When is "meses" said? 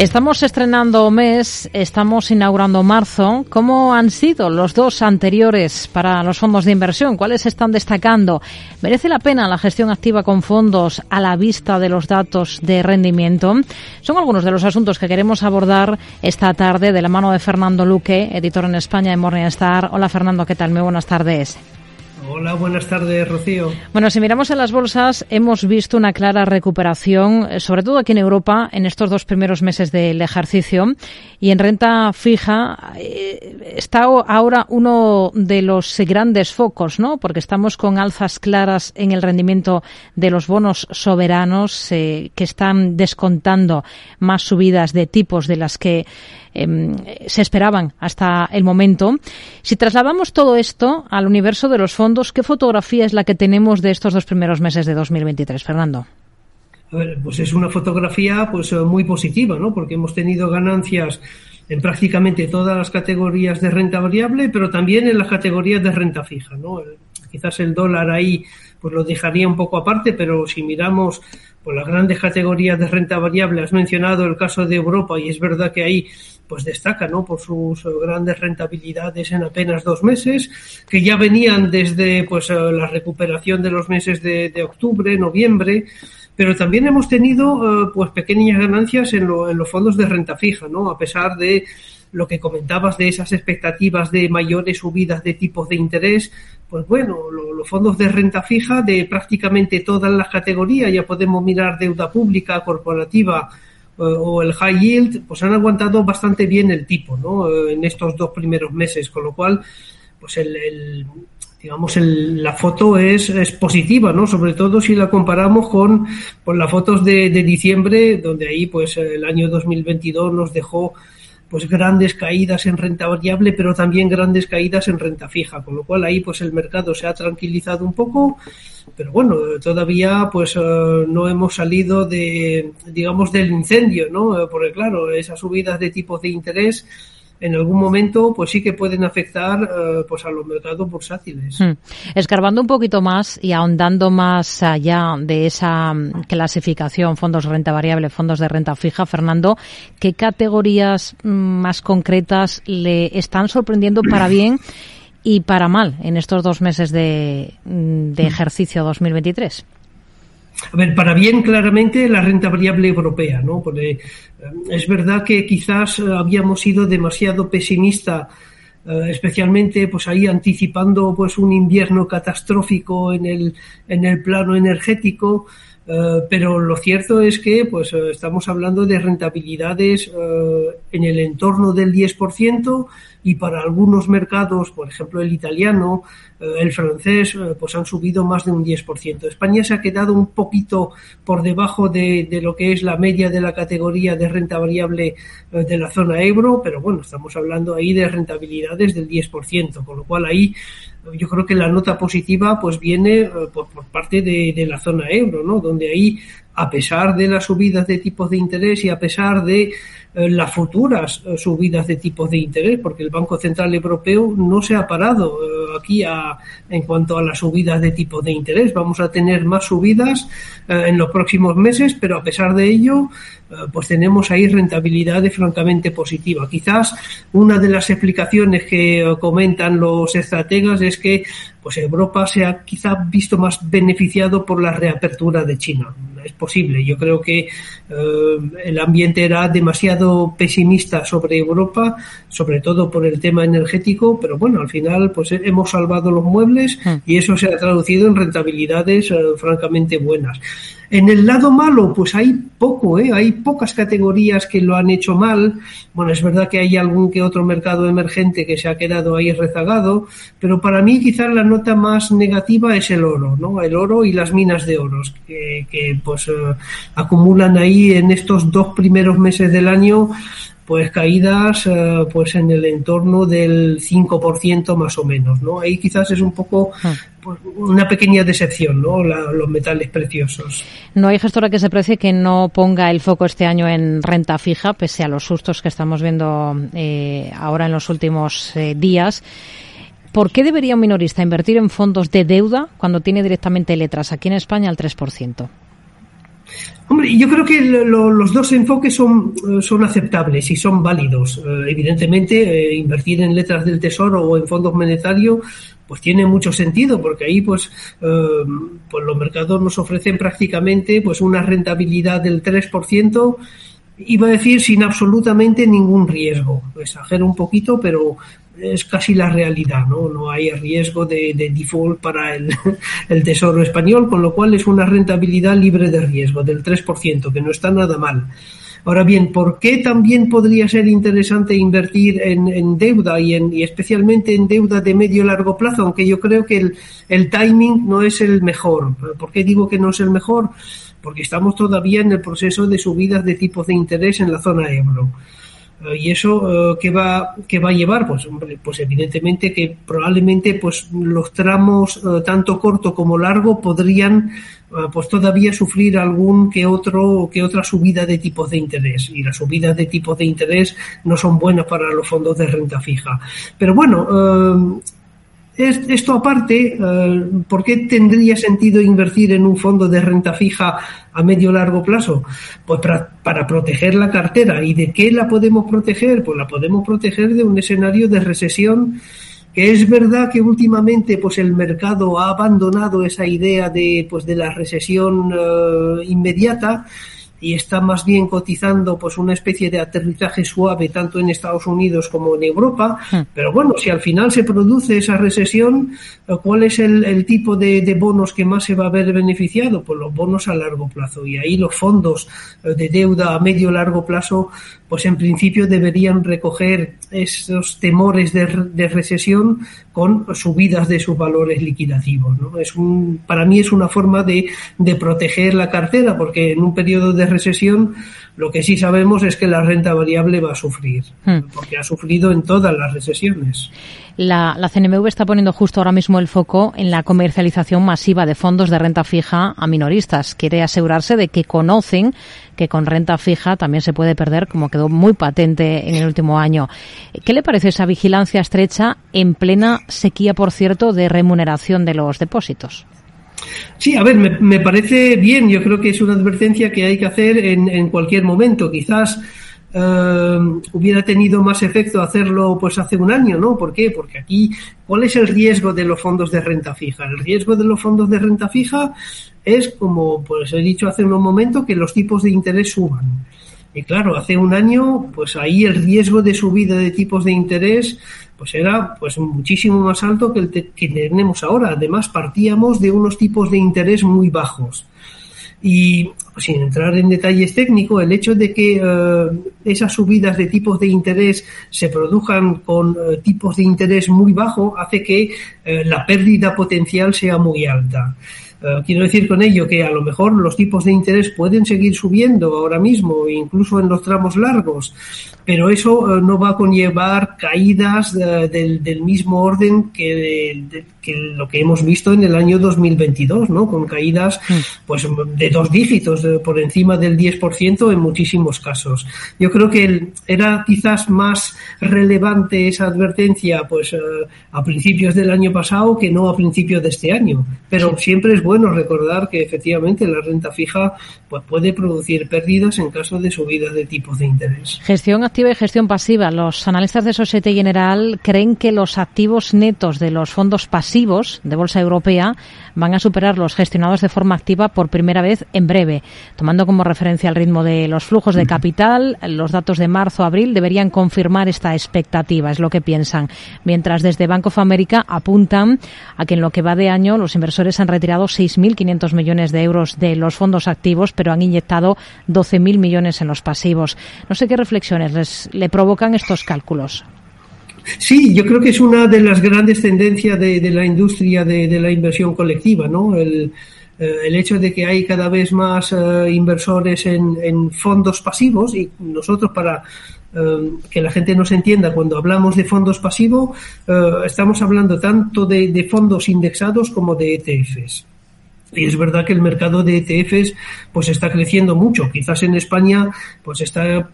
29.62-29.90, 54.60-54.86, 80.02-80.50, 83.88-84.20, 108.72-109.10, 156.60-156.90, 221.54-221.96, 269.16-269.52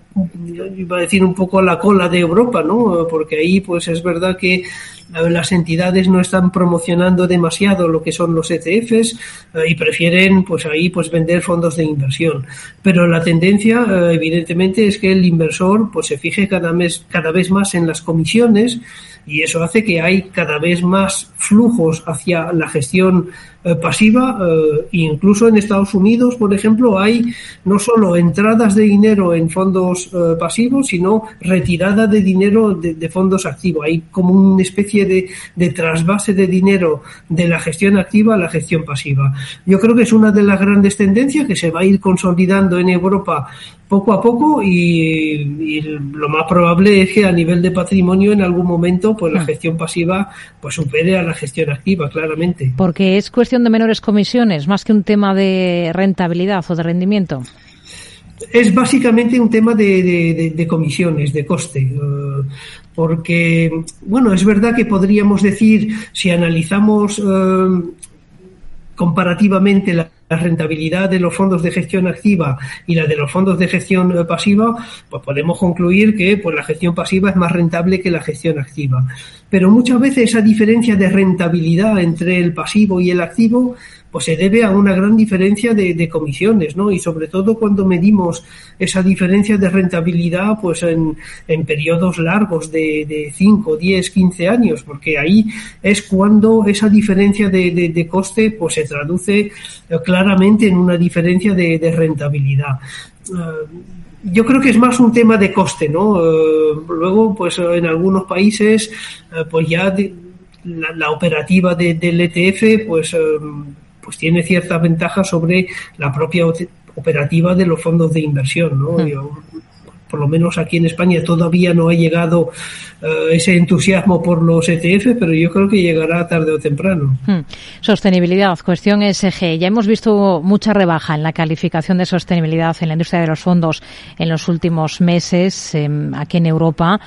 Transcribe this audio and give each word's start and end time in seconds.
iba 0.76 0.96
a 0.96 1.00
decir, 1.00 1.24
un 1.24 1.34
poco 1.34 1.58
a 1.58 1.62
la 1.62 1.78
cola 1.78 2.08
de 2.08 2.20
Europa, 2.20 2.62
¿no? 2.62 3.06
Porque 3.08 3.36
ahí 3.38 3.60
pues 3.60 3.88
es 3.88 4.02
verdad 4.02 4.36
que 4.36 4.64
las 5.08 5.52
entidades 5.52 6.08
no 6.08 6.20
están 6.20 6.50
promocionando 6.50 7.26
demasiado 7.26 7.86
lo 7.86 8.02
que 8.02 8.12
son 8.12 8.34
los 8.34 8.50
ETFs 8.50 9.18
eh, 9.54 9.64
y 9.68 9.74
prefieren 9.74 10.42
pues 10.42 10.66
ahí 10.66 10.88
pues 10.88 11.10
vender 11.10 11.42
fondos 11.42 11.76
de 11.76 11.84
inversión. 11.84 12.44
Pero 12.82 13.06
la 13.06 13.22
tendencia 13.22 13.86
eh, 13.88 14.14
evidentemente 14.14 14.86
es 14.86 14.98
que 14.98 15.12
el 15.12 15.24
inversor 15.24 15.90
pues 15.92 16.06
se 16.06 16.18
fije 16.18 16.48
cada 16.48 16.72
mes 16.72 17.04
cada 17.08 17.30
vez 17.30 17.50
más 17.50 17.74
en 17.74 17.86
las 17.86 18.02
comisiones 18.02 18.80
y 19.26 19.42
eso 19.42 19.62
hace 19.62 19.82
que 19.82 20.00
hay 20.00 20.22
cada 20.30 20.58
vez 20.58 20.82
más 20.82 21.32
flujos 21.36 22.02
hacia 22.06 22.52
la 22.52 22.68
gestión 22.68 23.28
eh, 23.64 23.74
pasiva. 23.74 24.38
Eh, 24.40 24.86
incluso 24.92 25.48
en 25.48 25.56
Estados 25.56 25.92
Unidos, 25.92 26.36
por 26.36 26.54
ejemplo, 26.54 27.00
hay 27.00 27.34
no 27.64 27.80
solo 27.80 28.14
entradas 28.14 28.76
de 28.76 28.84
dinero 28.84 29.34
en 29.34 29.50
fondos 29.50 30.08
eh, 30.12 30.36
pasivos, 30.38 30.86
sino 30.86 31.24
retirada 31.40 32.06
de 32.06 32.20
dinero 32.20 32.74
de, 32.74 33.08
fondos 33.08 33.44
activos. 33.44 33.86
Hay 33.86 34.02
como 34.12 34.30
una 34.30 34.62
especie 34.62 35.04
de, 35.04 35.28
de, 35.56 35.70
trasvase 35.70 36.32
de 36.32 36.46
dinero 36.46 37.02
de 37.28 37.48
la 37.48 37.58
gestión 37.58 37.98
activa 37.98 38.34
a 38.34 38.38
la 38.38 38.48
gestión 38.48 38.84
pasiva. 38.84 39.34
Yo 39.64 39.80
creo 39.80 39.96
que 39.96 40.02
es 40.02 40.12
una 40.12 40.30
de 40.30 40.44
las 40.44 40.60
grandes 40.60 40.96
tendencias 40.96 41.48
que 41.48 41.56
se 41.56 41.72
va 41.72 41.80
a 41.80 41.84
ir 41.84 41.98
consolidando 41.98 42.78
en 42.78 42.90
Europa 42.90 43.48
poco 43.88 44.12
a 44.12 44.20
poco 44.20 44.62
y, 44.62 45.80
lo 46.12 46.28
más 46.28 46.44
probable 46.48 47.02
es 47.02 47.12
que 47.12 47.24
a 47.24 47.32
nivel 47.32 47.62
de 47.62 47.70
patrimonio 47.70 48.32
en 48.32 48.42
algún 48.42 48.66
momento 48.66 49.16
pues 49.16 49.32
la 49.32 49.42
hmm. 49.42 49.46
gestión 49.46 49.76
pasiva 49.76 50.30
pues 50.60 50.74
supere 50.74 51.16
a 51.16 51.22
la 51.22 51.34
gestión 51.34 51.70
activa 51.70 52.08
claramente 52.08 52.72
porque 52.76 53.16
es 53.16 53.30
cuestión 53.30 53.62
de 53.64 53.70
menores 53.70 54.00
comisiones 54.00 54.66
más 54.66 54.84
que 54.84 54.92
un 54.92 55.04
tema 55.04 55.34
de 55.34 55.92
rentabilidad 55.94 56.64
o 56.68 56.74
de 56.74 56.82
rendimiento 56.82 57.42
es 58.52 58.74
básicamente 58.74 59.40
un 59.40 59.48
tema 59.48 59.74
de, 59.74 60.66
comisiones, 60.68 61.32
de 61.32 61.46
coste. 61.46 61.80
Eh, 61.80 62.42
porque, 62.94 63.70
bueno, 64.02 64.32
es 64.32 64.44
verdad 64.44 64.74
que 64.74 64.84
podríamos 64.84 65.42
decir, 65.42 65.94
si 66.12 66.30
analizamos 66.30 67.18
eh, 67.18 67.82
comparativamente 68.94 69.94
la, 69.94 70.10
rentabilidad 70.28 71.08
de 71.08 71.20
los 71.20 71.34
fondos 71.34 71.62
de 71.62 71.70
gestión 71.70 72.08
activa 72.08 72.58
y 72.86 72.94
la 72.94 73.06
de 73.06 73.16
los 73.16 73.30
fondos 73.30 73.58
de 73.58 73.68
gestión 73.68 74.16
eh, 74.16 74.24
pasiva, 74.24 74.74
pues 75.08 75.22
podemos 75.22 75.58
concluir 75.58 76.16
que 76.16 76.36
pues, 76.38 76.56
la 76.56 76.64
gestión 76.64 76.94
pasiva 76.94 77.30
es 77.30 77.36
más 77.36 77.52
rentable 77.52 78.00
que 78.00 78.10
la 78.10 78.20
gestión 78.20 78.58
activa. 78.58 79.06
Pero 79.48 79.70
muchas 79.70 80.00
veces 80.00 80.30
esa 80.30 80.40
diferencia 80.40 80.96
de 80.96 81.08
rentabilidad 81.08 81.98
entre 82.00 82.38
el 82.38 82.52
pasivo 82.52 83.00
y 83.00 83.10
el 83.10 83.20
activo 83.20 83.76
pues 84.16 84.24
se 84.24 84.36
debe 84.36 84.64
a 84.64 84.70
una 84.70 84.94
gran 84.94 85.14
diferencia 85.14 85.74
de, 85.74 86.08
comisiones, 86.08 86.74
¿no? 86.74 86.90
Y 86.90 86.98
sobre 86.98 87.28
todo 87.28 87.58
cuando 87.58 87.84
medimos 87.84 88.42
esa 88.78 89.02
diferencia 89.02 89.58
de 89.58 89.68
rentabilidad, 89.68 90.58
pues 90.58 90.82
en, 90.84 91.16
periodos 91.66 92.16
largos 92.16 92.72
de, 92.72 93.04
de 93.06 93.30
5, 93.34 93.76
10, 93.76 94.10
15 94.10 94.48
años, 94.48 94.82
porque 94.84 95.18
ahí 95.18 95.44
es 95.82 96.00
cuando 96.00 96.64
esa 96.66 96.88
diferencia 96.88 97.50
de, 97.50 98.08
coste, 98.10 98.52
pues 98.52 98.76
se 98.76 98.84
traduce 98.84 99.38
eh, 99.38 99.52
claramente 100.02 100.66
en 100.68 100.78
una 100.78 100.96
diferencia 100.96 101.52
de, 101.52 101.92
rentabilidad. 101.94 102.78
Eh, 103.28 103.66
yo 104.22 104.44
creo 104.44 104.60
que 104.60 104.70
es 104.70 104.78
más 104.78 104.98
un 105.00 105.12
tema 105.12 105.36
de 105.36 105.52
coste, 105.52 105.88
¿no? 105.88 106.20
Eh, 106.20 106.74
luego, 106.88 107.34
pues 107.34 107.58
en 107.58 107.86
algunos 107.86 108.24
países, 108.24 108.90
pues 109.50 109.68
ya 109.68 109.94
la, 110.64 111.10
operativa 111.10 111.74
del 111.74 112.20
ETF, 112.20 112.86
pues 112.86 113.16
pues 114.06 114.18
tiene 114.18 114.44
cierta 114.44 114.78
ventaja 114.78 115.24
sobre 115.24 115.66
la 115.98 116.12
propia 116.12 116.44
operativa 116.94 117.56
de 117.56 117.66
los 117.66 117.82
fondos 117.82 118.12
de 118.12 118.20
inversión, 118.20 118.78
¿no? 118.78 118.92
Hmm. 118.92 119.30
Por 120.08 120.20
lo 120.20 120.28
menos 120.28 120.58
aquí 120.58 120.76
en 120.76 120.86
España 120.86 121.22
todavía 121.24 121.74
no 121.74 121.88
ha 121.88 121.94
llegado 121.94 122.50
eh, 123.02 123.06
ese 123.32 123.56
entusiasmo 123.56 124.22
por 124.22 124.42
los 124.42 124.68
ETF, 124.68 125.16
pero 125.18 125.32
yo 125.32 125.50
creo 125.50 125.68
que 125.68 125.82
llegará 125.82 126.26
tarde 126.26 126.52
o 126.52 126.58
temprano. 126.58 127.18
Hmm. 127.26 127.40
Sostenibilidad, 127.80 128.58
cuestión 128.64 129.02
ESG. 129.02 129.58
Ya 129.58 129.68
hemos 129.68 129.86
visto 129.86 130.40
mucha 130.42 130.72
rebaja 130.72 131.14
en 131.14 131.22
la 131.22 131.32
calificación 131.32 131.98
de 131.98 132.06
sostenibilidad 132.06 132.76
en 132.80 132.88
la 132.88 132.94
industria 132.94 133.20
de 133.20 133.26
los 133.28 133.40
fondos 133.40 133.82
en 134.18 134.28
los 134.28 134.48
últimos 134.48 135.00
meses 135.00 135.74
em, 135.74 136.14
aquí 136.14 136.38
en 136.38 136.46
Europa 136.46 137.00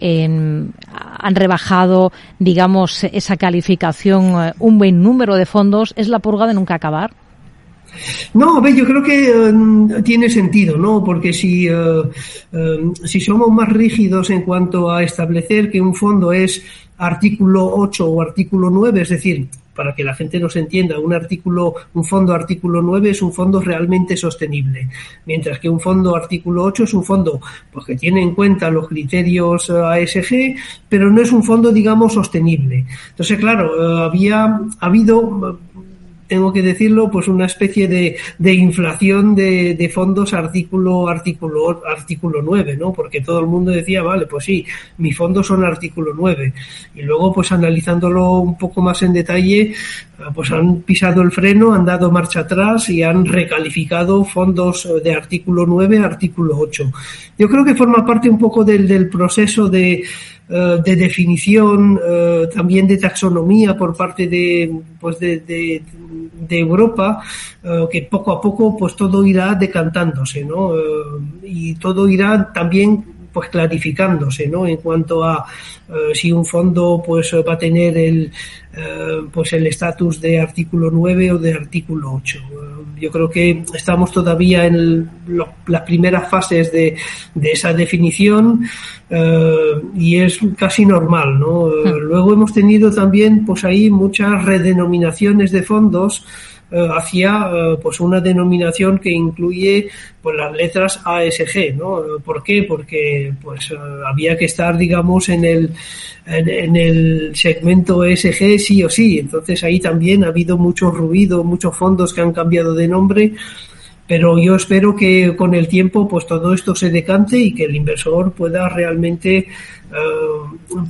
han 0.00 1.34
rebajado, 1.34 2.12
digamos, 2.38 3.04
esa 3.04 3.36
calificación 3.36 4.48
eh, 4.48 4.52
un 4.58 4.78
buen 4.78 5.02
número 5.02 5.36
de 5.36 5.46
fondos. 5.46 5.94
¿Es 5.96 6.08
la 6.08 6.18
purga 6.18 6.46
de 6.46 6.54
nunca 6.54 6.74
acabar? 6.74 7.12
No, 8.34 8.66
yo 8.68 8.84
creo 8.84 9.02
que 9.02 9.30
em, 9.30 10.02
tiene 10.02 10.28
sentido, 10.28 10.76
¿no? 10.76 11.02
Porque 11.04 11.32
si, 11.32 11.66
em, 11.68 12.94
si 13.04 13.20
somos 13.20 13.50
más 13.50 13.68
rígidos 13.68 14.30
en 14.30 14.42
cuanto 14.42 14.90
a 14.90 15.02
establecer 15.02 15.70
que 15.70 15.80
un 15.80 15.94
fondo 15.94 16.32
es 16.32 16.62
artículo 16.98 17.74
8 17.76 18.06
o 18.06 18.22
artículo 18.22 18.70
9, 18.70 19.02
es 19.02 19.08
decir, 19.08 19.48
para 19.74 19.94
que 19.94 20.04
la 20.04 20.14
gente 20.14 20.38
nos 20.38 20.56
entienda, 20.56 20.98
un 20.98 21.12
artículo, 21.12 21.74
un 21.94 22.04
fondo 22.04 22.32
artículo 22.32 22.80
9 22.80 23.10
es 23.10 23.22
un 23.22 23.32
fondo 23.32 23.60
realmente 23.60 24.16
sostenible, 24.16 24.88
mientras 25.26 25.58
que 25.58 25.68
un 25.68 25.80
fondo 25.80 26.14
artículo 26.14 26.62
8 26.64 26.84
es 26.84 26.94
un 26.94 27.04
fondo 27.04 27.40
pues, 27.72 27.84
que 27.84 27.96
tiene 27.96 28.22
en 28.22 28.34
cuenta 28.34 28.70
los 28.70 28.88
criterios 28.88 29.68
eh, 29.70 29.72
ASG, 29.72 30.56
pero 30.88 31.10
no 31.10 31.20
es 31.20 31.32
un 31.32 31.42
fondo, 31.42 31.72
digamos, 31.72 32.14
sostenible. 32.14 32.86
Entonces, 33.10 33.38
claro, 33.38 33.72
eh, 33.74 34.04
había 34.06 34.44
ha 34.44 34.86
habido 34.86 35.58
tengo 36.26 36.52
que 36.52 36.62
decirlo, 36.62 37.10
pues 37.10 37.28
una 37.28 37.46
especie 37.46 37.88
de, 37.88 38.16
de 38.38 38.54
inflación 38.54 39.34
de, 39.34 39.74
de, 39.74 39.88
fondos 39.88 40.32
artículo, 40.32 41.08
artículo, 41.08 41.82
artículo 41.86 42.40
9, 42.42 42.76
¿no? 42.76 42.92
Porque 42.92 43.20
todo 43.20 43.40
el 43.40 43.46
mundo 43.46 43.70
decía, 43.70 44.02
vale, 44.02 44.26
pues 44.26 44.44
sí, 44.44 44.64
mis 44.98 45.16
fondos 45.16 45.46
son 45.46 45.64
artículo 45.64 46.12
9. 46.14 46.52
Y 46.94 47.02
luego, 47.02 47.32
pues 47.32 47.52
analizándolo 47.52 48.32
un 48.38 48.56
poco 48.56 48.80
más 48.80 49.02
en 49.02 49.12
detalle, 49.12 49.74
ah, 50.18 50.30
pues 50.34 50.50
han 50.50 50.76
pisado 50.82 51.22
el 51.22 51.30
freno, 51.30 51.74
han 51.74 51.84
dado 51.84 52.10
marcha 52.10 52.40
atrás 52.40 52.88
y 52.88 53.02
han 53.02 53.24
recalificado 53.24 54.24
fondos 54.24 54.88
de 55.02 55.12
artículo 55.12 55.66
9 55.66 55.98
a 55.98 56.04
artículo 56.04 56.56
8. 56.58 56.90
Yo 57.38 57.48
creo 57.48 57.64
que 57.64 57.74
forma 57.74 58.04
parte 58.04 58.30
un 58.30 58.38
poco 58.38 58.64
del, 58.64 58.86
del 58.88 59.08
proceso 59.08 59.68
de, 59.68 60.04
eh, 60.46 60.78
de 60.84 60.96
definición, 60.96 61.98
eh, 62.06 62.48
también 62.54 62.86
de 62.86 62.98
taxonomía 62.98 63.74
por 63.74 63.96
parte 63.96 64.28
de, 64.28 64.78
pues 65.00 65.18
de, 65.18 65.38
de, 65.40 65.82
Europa, 66.50 67.22
eh, 67.62 67.86
que 67.90 68.02
poco 68.02 68.32
a 68.32 68.40
poco 68.40 68.76
pues 68.76 68.96
todo 68.96 69.24
irá 69.24 69.54
decantándose, 69.54 70.44
¿no? 70.44 70.72
y 71.42 71.74
todo 71.76 72.08
irá 72.08 72.52
también 72.52 73.13
pues 73.34 73.50
clarificándose 73.50 74.46
no 74.46 74.66
en 74.66 74.76
cuanto 74.76 75.24
a 75.24 75.44
eh, 75.88 76.14
si 76.14 76.32
un 76.32 76.46
fondo 76.46 77.02
pues 77.04 77.34
va 77.46 77.54
a 77.54 77.58
tener 77.58 77.98
el 77.98 78.30
eh, 78.76 79.22
pues 79.30 79.52
el 79.52 79.66
estatus 79.66 80.20
de 80.20 80.40
artículo 80.40 80.90
9 80.90 81.32
o 81.32 81.38
de 81.38 81.52
artículo 81.52 82.14
8 82.14 82.38
eh, 82.38 83.00
yo 83.00 83.10
creo 83.10 83.28
que 83.28 83.64
estamos 83.74 84.12
todavía 84.12 84.64
en 84.66 85.10
las 85.66 85.82
primeras 85.82 86.30
fases 86.30 86.72
de, 86.72 86.96
de 87.34 87.50
esa 87.50 87.72
definición 87.74 88.64
y 89.94 90.16
es 90.16 90.38
casi 90.56 90.86
normal 90.86 91.38
no 91.38 91.66
hmm. 91.66 91.98
luego 91.98 92.32
hemos 92.32 92.52
tenido 92.52 92.90
también 92.92 93.44
pues 93.44 93.64
ahí 93.64 93.90
muchas 93.90 94.44
redenominaciones 94.44 95.50
de 95.50 95.62
fondos 95.62 96.24
hacia 96.74 97.50
eh, 97.52 97.76
pues 97.82 98.00
una 98.00 98.20
denominación 98.20 98.98
que 98.98 99.10
incluye 99.10 99.88
pues 100.22 100.36
las 100.36 100.52
letras 100.52 101.00
ASG, 101.04 101.76
¿no? 101.76 102.02
¿Por 102.24 102.42
qué? 102.42 102.64
Porque 102.64 103.32
pues 103.42 103.70
eh, 103.70 103.76
había 104.06 104.36
que 104.36 104.46
estar 104.46 104.76
digamos 104.76 105.28
en 105.28 105.44
el 105.44 105.70
en, 106.26 106.74
el 106.76 107.36
segmento 107.36 108.02
ESG 108.02 108.58
sí 108.58 108.82
o 108.82 108.88
sí, 108.88 109.18
entonces 109.18 109.62
ahí 109.62 109.78
también 109.78 110.24
ha 110.24 110.28
habido 110.28 110.56
mucho 110.56 110.90
ruido, 110.90 111.44
muchos 111.44 111.76
fondos 111.76 112.14
que 112.14 112.22
han 112.22 112.32
cambiado 112.32 112.74
de 112.74 112.88
nombre 112.88 113.32
pero 114.06 114.38
yo 114.38 114.56
espero 114.56 114.94
que 114.94 115.34
con 115.36 115.54
el 115.54 115.68
tiempo 115.68 116.06
pues 116.08 116.26
todo 116.26 116.52
esto 116.52 116.74
se 116.74 116.90
decante 116.90 117.38
y 117.38 117.54
que 117.54 117.64
el 117.64 117.74
inversor 117.74 118.32
pueda 118.32 118.68
realmente 118.68 119.38
eh, 119.38 119.46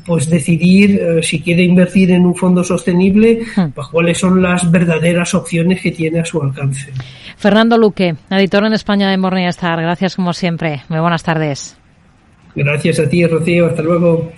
pues 0.04 0.28
decidir 0.28 1.00
eh, 1.00 1.22
si 1.22 1.40
quiere 1.40 1.62
invertir 1.62 2.10
en 2.10 2.26
un 2.26 2.34
fondo 2.34 2.64
sostenible 2.64 3.42
hmm. 3.56 3.70
pues 3.74 3.88
cuáles 3.88 4.18
son 4.18 4.42
las 4.42 4.70
verdaderas 4.70 5.34
opciones 5.34 5.80
que 5.80 5.92
tiene 5.92 6.20
a 6.20 6.24
su 6.24 6.42
alcance. 6.42 6.92
Fernando 7.36 7.78
Luque, 7.78 8.16
editor 8.30 8.64
en 8.64 8.72
España 8.72 9.10
de 9.10 9.16
Morningstar, 9.16 9.80
gracias 9.80 10.16
como 10.16 10.32
siempre. 10.32 10.82
Muy 10.88 11.00
buenas 11.00 11.22
tardes. 11.22 11.76
Gracias 12.54 13.00
a 13.00 13.08
ti, 13.08 13.26
Rocío. 13.26 13.66
Hasta 13.66 13.82
luego. 13.82 14.32